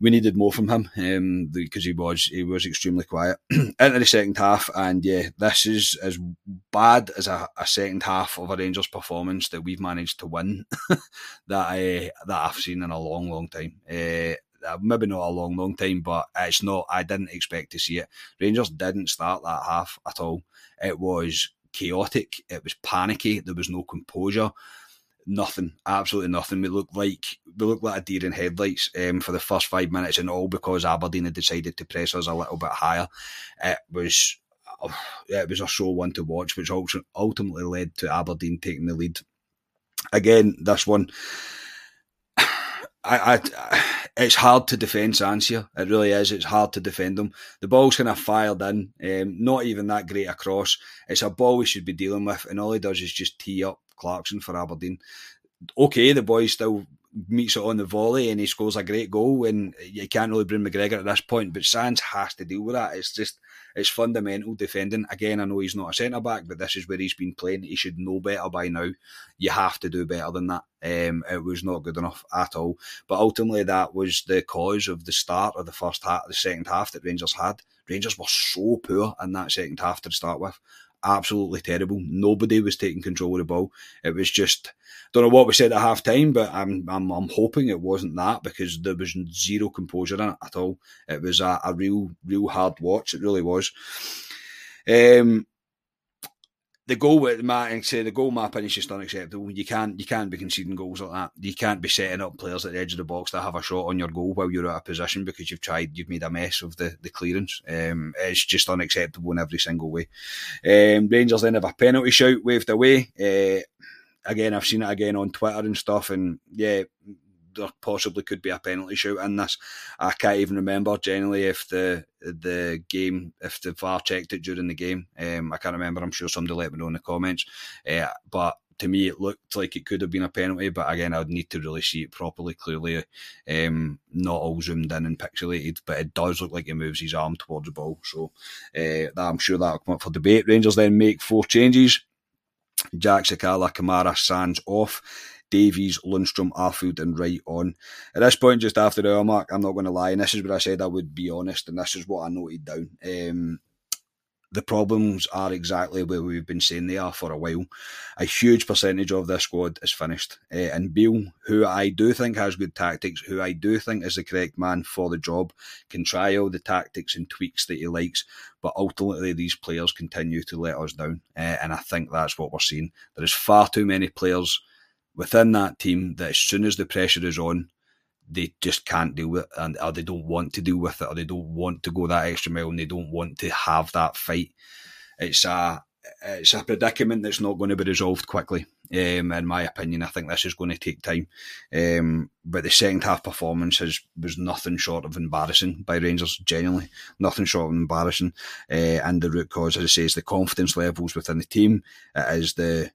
we 0.00 0.10
needed 0.10 0.36
more 0.36 0.52
from 0.52 0.68
him 0.68 0.90
um, 0.96 1.48
because 1.52 1.84
he 1.84 1.92
was 1.92 2.24
he 2.24 2.42
was 2.42 2.66
extremely 2.66 3.04
quiet 3.04 3.38
into 3.50 3.98
the 3.98 4.04
second 4.04 4.36
half. 4.36 4.68
And 4.74 5.04
yeah, 5.04 5.30
this 5.38 5.66
is 5.66 5.98
as 6.02 6.18
bad 6.70 7.10
as 7.16 7.26
a, 7.26 7.48
a 7.56 7.66
second 7.66 8.02
half 8.02 8.38
of 8.38 8.50
a 8.50 8.56
Rangers 8.56 8.86
performance 8.86 9.48
that 9.48 9.62
we've 9.62 9.80
managed 9.80 10.20
to 10.20 10.26
win 10.26 10.66
that 11.46 11.66
I 11.68 12.10
that 12.26 12.46
I've 12.46 12.56
seen 12.56 12.82
in 12.82 12.90
a 12.90 12.98
long, 12.98 13.30
long 13.30 13.48
time. 13.48 13.76
Uh, 13.90 14.34
maybe 14.80 15.06
not 15.06 15.28
a 15.28 15.30
long, 15.30 15.56
long 15.56 15.76
time, 15.76 16.02
but 16.02 16.26
it's 16.38 16.62
not. 16.62 16.86
I 16.90 17.02
didn't 17.02 17.30
expect 17.30 17.72
to 17.72 17.78
see 17.78 17.98
it. 17.98 18.08
Rangers 18.40 18.70
didn't 18.70 19.08
start 19.08 19.42
that 19.44 19.62
half 19.64 19.98
at 20.06 20.20
all. 20.20 20.42
It 20.82 20.98
was 20.98 21.50
chaotic. 21.72 22.42
It 22.50 22.64
was 22.64 22.74
panicky. 22.82 23.40
There 23.40 23.54
was 23.54 23.70
no 23.70 23.82
composure 23.82 24.50
nothing, 25.26 25.72
absolutely 25.86 26.30
nothing. 26.30 26.62
We 26.62 26.68
looked 26.68 26.96
like 26.96 27.38
we 27.56 27.66
looked 27.66 27.82
like 27.82 27.98
a 27.98 28.04
deer 28.04 28.24
in 28.24 28.32
headlights 28.32 28.90
um, 28.98 29.20
for 29.20 29.32
the 29.32 29.40
first 29.40 29.66
five 29.66 29.90
minutes, 29.90 30.18
and 30.18 30.30
all 30.30 30.48
because 30.48 30.84
Aberdeen 30.84 31.24
had 31.24 31.34
decided 31.34 31.76
to 31.76 31.84
press 31.84 32.14
us 32.14 32.26
a 32.26 32.34
little 32.34 32.56
bit 32.56 32.70
higher. 32.70 33.08
It 33.62 33.78
was 33.90 34.38
it 35.28 35.48
was 35.48 35.60
a 35.60 35.66
show 35.66 35.90
one 35.90 36.12
to 36.12 36.24
watch, 36.24 36.56
which 36.56 36.70
ultimately 37.14 37.64
led 37.64 37.96
to 37.96 38.14
Aberdeen 38.14 38.58
taking 38.60 38.86
the 38.86 38.94
lead. 38.94 39.18
Again, 40.12 40.56
this 40.60 40.86
one. 40.86 41.08
I, 43.08 43.40
I, 43.44 43.84
it's 44.16 44.34
hard 44.34 44.68
to 44.68 44.76
defend 44.76 45.14
Sansia. 45.14 45.68
It 45.76 45.88
really 45.88 46.10
is. 46.10 46.32
It's 46.32 46.44
hard 46.44 46.72
to 46.74 46.80
defend 46.80 47.18
them. 47.18 47.32
The 47.60 47.68
ball's 47.68 47.96
kind 47.96 48.08
of 48.08 48.18
fired 48.18 48.60
in, 48.62 48.92
um, 49.02 49.36
not 49.44 49.64
even 49.64 49.86
that 49.88 50.08
great 50.08 50.26
across. 50.26 50.78
It's 51.08 51.22
a 51.22 51.30
ball 51.30 51.56
we 51.56 51.66
should 51.66 51.84
be 51.84 51.92
dealing 51.92 52.24
with, 52.24 52.46
and 52.48 52.60
all 52.60 52.72
he 52.72 52.78
does 52.78 53.00
is 53.00 53.12
just 53.12 53.38
tee 53.38 53.64
up 53.64 53.80
Clarkson 53.96 54.40
for 54.40 54.56
Aberdeen. 54.56 54.98
Okay, 55.76 56.12
the 56.12 56.22
boy 56.22 56.46
still 56.46 56.86
meets 57.28 57.56
it 57.56 57.62
on 57.62 57.78
the 57.78 57.84
volley 57.84 58.30
and 58.30 58.38
he 58.38 58.46
scores 58.46 58.76
a 58.76 58.82
great 58.82 59.10
goal, 59.10 59.44
and 59.44 59.74
you 59.80 60.06
can't 60.08 60.30
really 60.30 60.44
bring 60.44 60.62
McGregor 60.62 60.98
at 60.98 61.04
this 61.04 61.20
point. 61.20 61.52
But 61.52 61.64
Sands 61.64 62.00
has 62.00 62.34
to 62.34 62.44
deal 62.44 62.62
with 62.62 62.74
that. 62.74 62.96
It's 62.96 63.12
just 63.12 63.38
it's 63.74 63.88
fundamental 63.88 64.54
defending. 64.54 65.06
Again, 65.10 65.40
I 65.40 65.44
know 65.44 65.58
he's 65.58 65.76
not 65.76 65.90
a 65.90 65.92
centre 65.92 66.20
back, 66.20 66.44
but 66.46 66.58
this 66.58 66.76
is 66.76 66.88
where 66.88 66.98
he's 66.98 67.14
been 67.14 67.34
playing. 67.34 67.62
He 67.62 67.76
should 67.76 67.98
know 67.98 68.20
better 68.20 68.48
by 68.50 68.68
now. 68.68 68.90
You 69.38 69.50
have 69.50 69.78
to 69.80 69.88
do 69.88 70.06
better 70.06 70.30
than 70.30 70.46
that. 70.48 70.62
Um, 70.82 71.24
it 71.30 71.42
was 71.42 71.64
not 71.64 71.82
good 71.82 71.96
enough 71.96 72.24
at 72.34 72.54
all. 72.54 72.78
But 73.08 73.18
ultimately, 73.18 73.64
that 73.64 73.94
was 73.94 74.22
the 74.26 74.42
cause 74.42 74.88
of 74.88 75.04
the 75.04 75.12
start 75.12 75.54
of 75.56 75.66
the 75.66 75.72
first 75.72 76.04
half, 76.04 76.22
the 76.26 76.34
second 76.34 76.66
half 76.66 76.92
that 76.92 77.04
Rangers 77.04 77.34
had. 77.34 77.62
Rangers 77.88 78.18
were 78.18 78.26
so 78.28 78.78
poor 78.82 79.14
in 79.22 79.32
that 79.32 79.52
second 79.52 79.80
half 79.80 80.00
to 80.02 80.10
start 80.10 80.40
with 80.40 80.58
absolutely 81.06 81.60
terrible. 81.60 82.00
Nobody 82.02 82.60
was 82.60 82.76
taking 82.76 83.02
control 83.02 83.34
of 83.34 83.38
the 83.38 83.44
ball. 83.44 83.72
It 84.04 84.14
was 84.14 84.30
just 84.30 84.72
don't 85.12 85.22
know 85.22 85.34
what 85.34 85.46
we 85.46 85.54
said 85.54 85.72
at 85.72 85.80
half 85.80 86.02
time, 86.02 86.32
but 86.32 86.52
I'm, 86.52 86.84
I'm 86.88 87.10
I'm 87.10 87.28
hoping 87.28 87.68
it 87.68 87.80
wasn't 87.80 88.16
that 88.16 88.42
because 88.42 88.80
there 88.80 88.94
was 88.94 89.16
zero 89.32 89.70
composure 89.70 90.16
in 90.16 90.30
it 90.30 90.36
at 90.44 90.56
all. 90.56 90.78
It 91.08 91.22
was 91.22 91.40
a, 91.40 91.58
a 91.64 91.72
real 91.72 92.10
real 92.26 92.48
hard 92.48 92.74
watch. 92.80 93.14
It 93.14 93.22
really 93.22 93.42
was. 93.42 93.72
Um, 94.88 95.46
the 96.88 96.96
goal 96.96 97.18
with 97.18 97.42
Matt 97.42 97.84
say 97.84 98.02
the 98.02 98.12
goal 98.12 98.30
map 98.30 98.54
is 98.56 98.74
just 98.74 98.92
unacceptable. 98.92 99.50
You 99.50 99.64
can't 99.64 99.98
you 99.98 100.06
can't 100.06 100.30
be 100.30 100.38
conceding 100.38 100.76
goals 100.76 101.00
like 101.00 101.10
that. 101.10 101.30
You 101.40 101.54
can't 101.54 101.80
be 101.80 101.88
setting 101.88 102.20
up 102.20 102.38
players 102.38 102.64
at 102.64 102.72
the 102.72 102.78
edge 102.78 102.92
of 102.92 102.98
the 102.98 103.04
box 103.04 103.32
to 103.32 103.42
have 103.42 103.56
a 103.56 103.62
shot 103.62 103.86
on 103.86 103.98
your 103.98 104.08
goal 104.08 104.34
while 104.34 104.50
you're 104.50 104.68
out 104.68 104.76
of 104.76 104.84
position 104.84 105.24
because 105.24 105.50
you've 105.50 105.60
tried 105.60 105.98
you've 105.98 106.08
made 106.08 106.22
a 106.22 106.30
mess 106.30 106.62
of 106.62 106.76
the, 106.76 106.96
the 107.00 107.10
clearance. 107.10 107.60
Um, 107.68 108.14
it's 108.18 108.44
just 108.44 108.68
unacceptable 108.68 109.32
in 109.32 109.38
every 109.40 109.58
single 109.58 109.90
way. 109.90 110.08
Um, 110.64 111.08
Rangers 111.08 111.42
then 111.42 111.54
have 111.54 111.64
a 111.64 111.72
penalty 111.72 112.12
shout 112.12 112.44
waved 112.44 112.70
away. 112.70 113.10
Uh, 113.18 113.62
again, 114.24 114.54
I've 114.54 114.66
seen 114.66 114.82
it 114.82 114.90
again 114.90 115.16
on 115.16 115.30
Twitter 115.30 115.58
and 115.58 115.76
stuff, 115.76 116.10
and 116.10 116.38
yeah, 116.52 116.84
there 117.56 117.70
possibly 117.80 118.22
could 118.22 118.42
be 118.42 118.50
a 118.50 118.58
penalty 118.58 118.94
shoot 118.94 119.18
in 119.18 119.36
this. 119.36 119.58
I 119.98 120.12
can't 120.12 120.38
even 120.38 120.56
remember 120.56 120.96
generally 120.98 121.44
if 121.44 121.68
the 121.68 122.04
the 122.20 122.82
game 122.88 123.32
if 123.40 123.60
the 123.60 123.72
VAR 123.72 124.00
checked 124.00 124.32
it 124.32 124.42
during 124.42 124.68
the 124.68 124.74
game. 124.74 125.06
Um, 125.18 125.52
I 125.52 125.58
can't 125.58 125.74
remember. 125.74 126.02
I'm 126.02 126.10
sure 126.10 126.28
somebody 126.28 126.54
let 126.54 126.72
me 126.72 126.78
know 126.78 126.88
in 126.88 126.92
the 126.92 126.98
comments. 126.98 127.44
Uh, 127.88 128.08
but 128.30 128.56
to 128.78 128.88
me, 128.88 129.08
it 129.08 129.20
looked 129.20 129.56
like 129.56 129.74
it 129.76 129.86
could 129.86 130.00
have 130.00 130.10
been 130.10 130.22
a 130.22 130.28
penalty. 130.28 130.68
But 130.68 130.90
again, 130.92 131.14
I 131.14 131.18
would 131.18 131.30
need 131.30 131.48
to 131.50 131.60
really 131.60 131.82
see 131.82 132.02
it 132.02 132.10
properly, 132.12 132.54
clearly, 132.54 133.04
um, 133.48 133.98
not 134.12 134.40
all 134.40 134.60
zoomed 134.60 134.92
in 134.92 135.06
and 135.06 135.18
pixelated. 135.18 135.80
But 135.86 135.98
it 135.98 136.14
does 136.14 136.40
look 136.40 136.52
like 136.52 136.66
he 136.66 136.72
moves 136.74 137.00
his 137.00 137.14
arm 137.14 137.36
towards 137.36 137.66
the 137.66 137.72
ball. 137.72 137.98
So 138.04 138.32
uh, 138.76 139.06
I'm 139.16 139.38
sure 139.38 139.58
that'll 139.58 139.78
come 139.78 139.94
up 139.94 140.02
for 140.02 140.10
debate. 140.10 140.46
Rangers 140.46 140.76
then 140.76 140.98
make 140.98 141.22
four 141.22 141.44
changes. 141.44 142.00
Jack 142.96 143.24
Sakala, 143.24 143.72
Kamara, 143.72 144.16
Sands 144.16 144.60
off. 144.66 145.02
Davies, 145.50 146.00
Lundstram, 146.04 146.50
Arfield, 146.50 147.00
and 147.00 147.18
Wright 147.18 147.40
on. 147.46 147.74
At 148.14 148.20
this 148.20 148.36
point, 148.36 148.60
just 148.60 148.78
after 148.78 149.02
the 149.02 149.16
hour 149.16 149.24
mark, 149.24 149.50
I'm 149.52 149.60
not 149.60 149.72
going 149.72 149.84
to 149.84 149.90
lie, 149.90 150.10
and 150.10 150.20
this 150.20 150.34
is 150.34 150.42
where 150.42 150.54
I 150.54 150.58
said 150.58 150.82
I 150.82 150.86
would 150.86 151.14
be 151.14 151.30
honest, 151.30 151.68
and 151.68 151.78
this 151.78 151.94
is 151.94 152.08
what 152.08 152.24
I 152.24 152.28
noted 152.28 152.64
down. 152.64 152.90
Um, 153.04 153.60
the 154.52 154.62
problems 154.62 155.26
are 155.28 155.52
exactly 155.52 156.02
where 156.02 156.22
we've 156.22 156.46
been 156.46 156.60
saying 156.60 156.86
they 156.86 156.98
are 156.98 157.12
for 157.12 157.32
a 157.32 157.38
while. 157.38 157.64
A 158.18 158.24
huge 158.24 158.66
percentage 158.66 159.12
of 159.12 159.26
this 159.26 159.42
squad 159.42 159.78
is 159.82 159.92
finished. 159.92 160.38
Uh, 160.52 160.70
and 160.72 160.94
Beale, 160.94 161.24
who 161.46 161.66
I 161.66 161.88
do 161.90 162.12
think 162.12 162.36
has 162.36 162.56
good 162.56 162.74
tactics, 162.74 163.20
who 163.20 163.42
I 163.42 163.52
do 163.52 163.78
think 163.78 164.04
is 164.04 164.14
the 164.14 164.24
correct 164.24 164.56
man 164.56 164.84
for 164.84 165.10
the 165.10 165.18
job, 165.18 165.52
can 165.90 166.04
try 166.04 166.36
all 166.36 166.48
the 166.48 166.58
tactics 166.58 167.16
and 167.16 167.28
tweaks 167.28 167.66
that 167.66 167.78
he 167.78 167.88
likes, 167.88 168.24
but 168.62 168.72
ultimately 168.76 169.32
these 169.32 169.56
players 169.56 169.92
continue 169.92 170.42
to 170.44 170.60
let 170.60 170.78
us 170.78 170.92
down. 170.92 171.20
Uh, 171.36 171.56
and 171.62 171.72
I 171.72 171.78
think 171.78 172.10
that's 172.10 172.38
what 172.38 172.52
we're 172.52 172.60
seeing. 172.60 172.92
There 173.16 173.24
is 173.24 173.32
far 173.32 173.68
too 173.68 173.84
many 173.84 174.08
players 174.08 174.60
within 175.16 175.52
that 175.52 175.78
team 175.78 176.14
that 176.16 176.30
as 176.30 176.38
soon 176.38 176.64
as 176.64 176.76
the 176.76 176.86
pressure 176.86 177.26
is 177.26 177.38
on, 177.38 177.68
they 178.30 178.52
just 178.60 178.84
can't 178.84 179.14
deal 179.14 179.28
with 179.28 179.44
it 179.44 179.50
and 179.56 179.76
or 179.82 179.92
they 179.92 180.02
don't 180.02 180.26
want 180.26 180.52
to 180.54 180.60
deal 180.60 180.78
with 180.78 181.00
it 181.00 181.08
or 181.08 181.14
they 181.14 181.24
don't 181.24 181.54
want 181.54 181.82
to 181.82 181.92
go 181.92 182.06
that 182.06 182.26
extra 182.26 182.52
mile 182.52 182.68
and 182.68 182.78
they 182.78 182.86
don't 182.86 183.10
want 183.10 183.38
to 183.38 183.50
have 183.50 183.92
that 183.92 184.16
fight. 184.16 184.52
It's 185.18 185.44
a 185.44 185.82
it's 186.22 186.54
a 186.54 186.64
predicament 186.64 187.22
that's 187.22 187.40
not 187.40 187.58
going 187.58 187.70
to 187.70 187.76
be 187.76 187.84
resolved 187.84 188.26
quickly. 188.26 188.66
Um, 188.92 189.32
in 189.32 189.46
my 189.46 189.62
opinion, 189.62 190.02
I 190.02 190.06
think 190.06 190.28
this 190.28 190.44
is 190.44 190.54
going 190.54 190.70
to 190.70 190.78
take 190.78 191.02
time. 191.02 191.26
Um, 191.74 192.30
but 192.44 192.62
the 192.62 192.70
second 192.70 193.02
half 193.02 193.24
performance 193.24 193.78
has, 193.78 194.00
was 194.18 194.38
nothing 194.38 194.76
short 194.76 195.04
of 195.04 195.16
embarrassing 195.16 195.82
by 195.84 195.96
Rangers, 195.96 196.38
genuinely. 196.38 196.88
Nothing 197.18 197.44
short 197.44 197.70
of 197.70 197.76
embarrassing. 197.76 198.32
Uh, 198.70 199.00
and 199.02 199.20
the 199.20 199.30
root 199.30 199.50
cause, 199.50 199.76
as 199.76 199.84
I 199.84 199.86
say, 199.86 200.02
is 200.02 200.14
the 200.14 200.22
confidence 200.22 200.76
levels 200.76 201.14
within 201.14 201.38
the 201.38 201.44
team. 201.44 201.82
It 202.14 202.38
is 202.38 202.54
the 202.54 202.92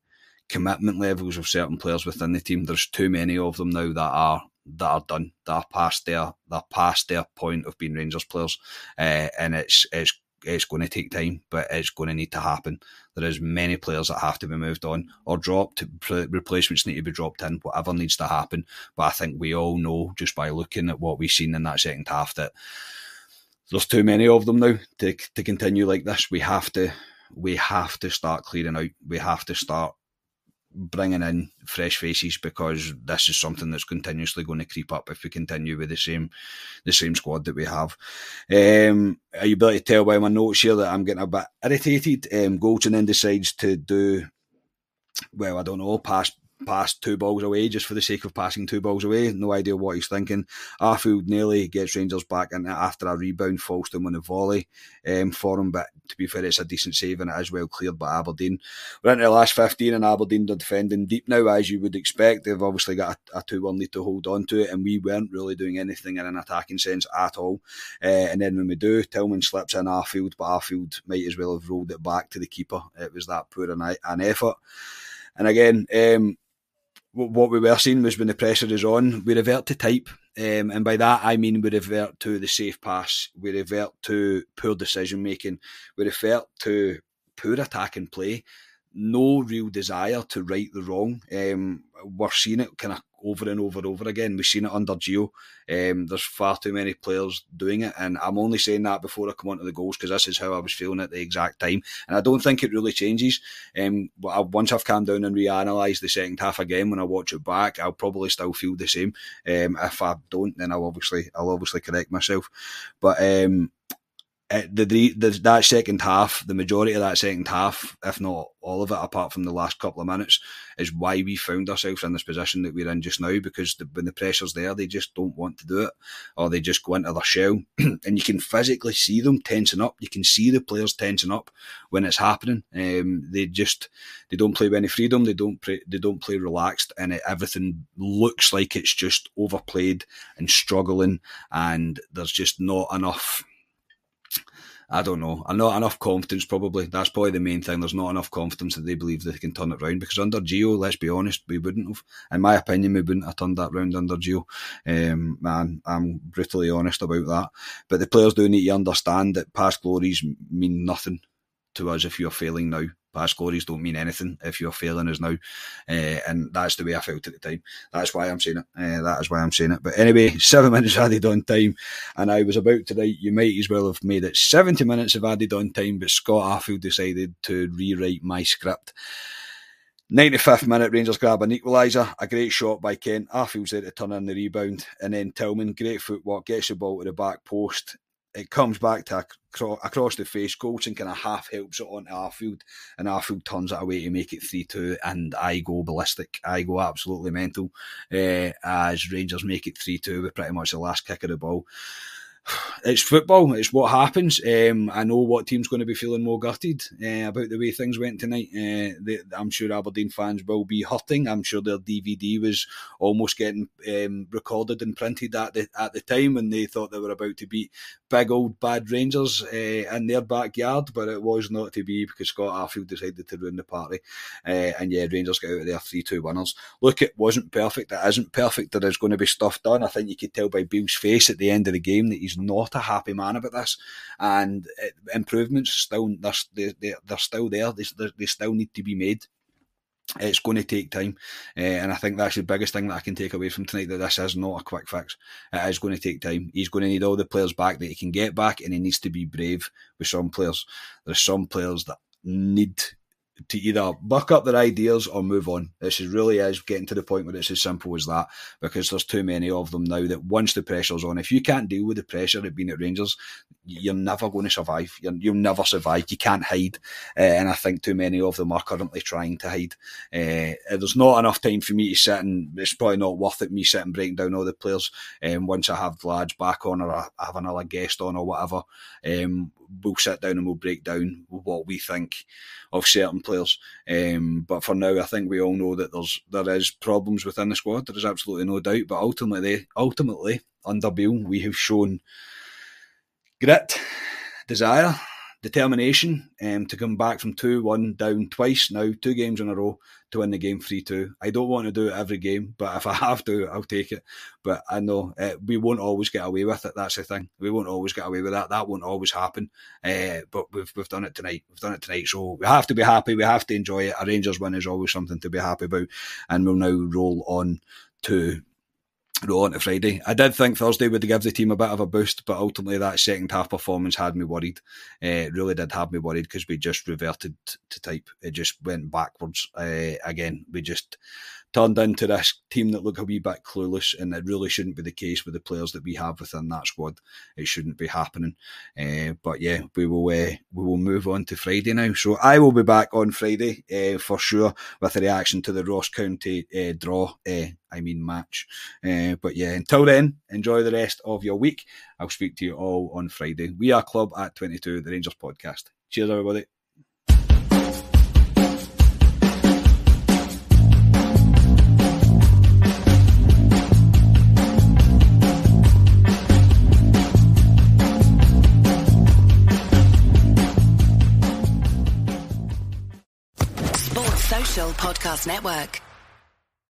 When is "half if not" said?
117.48-118.50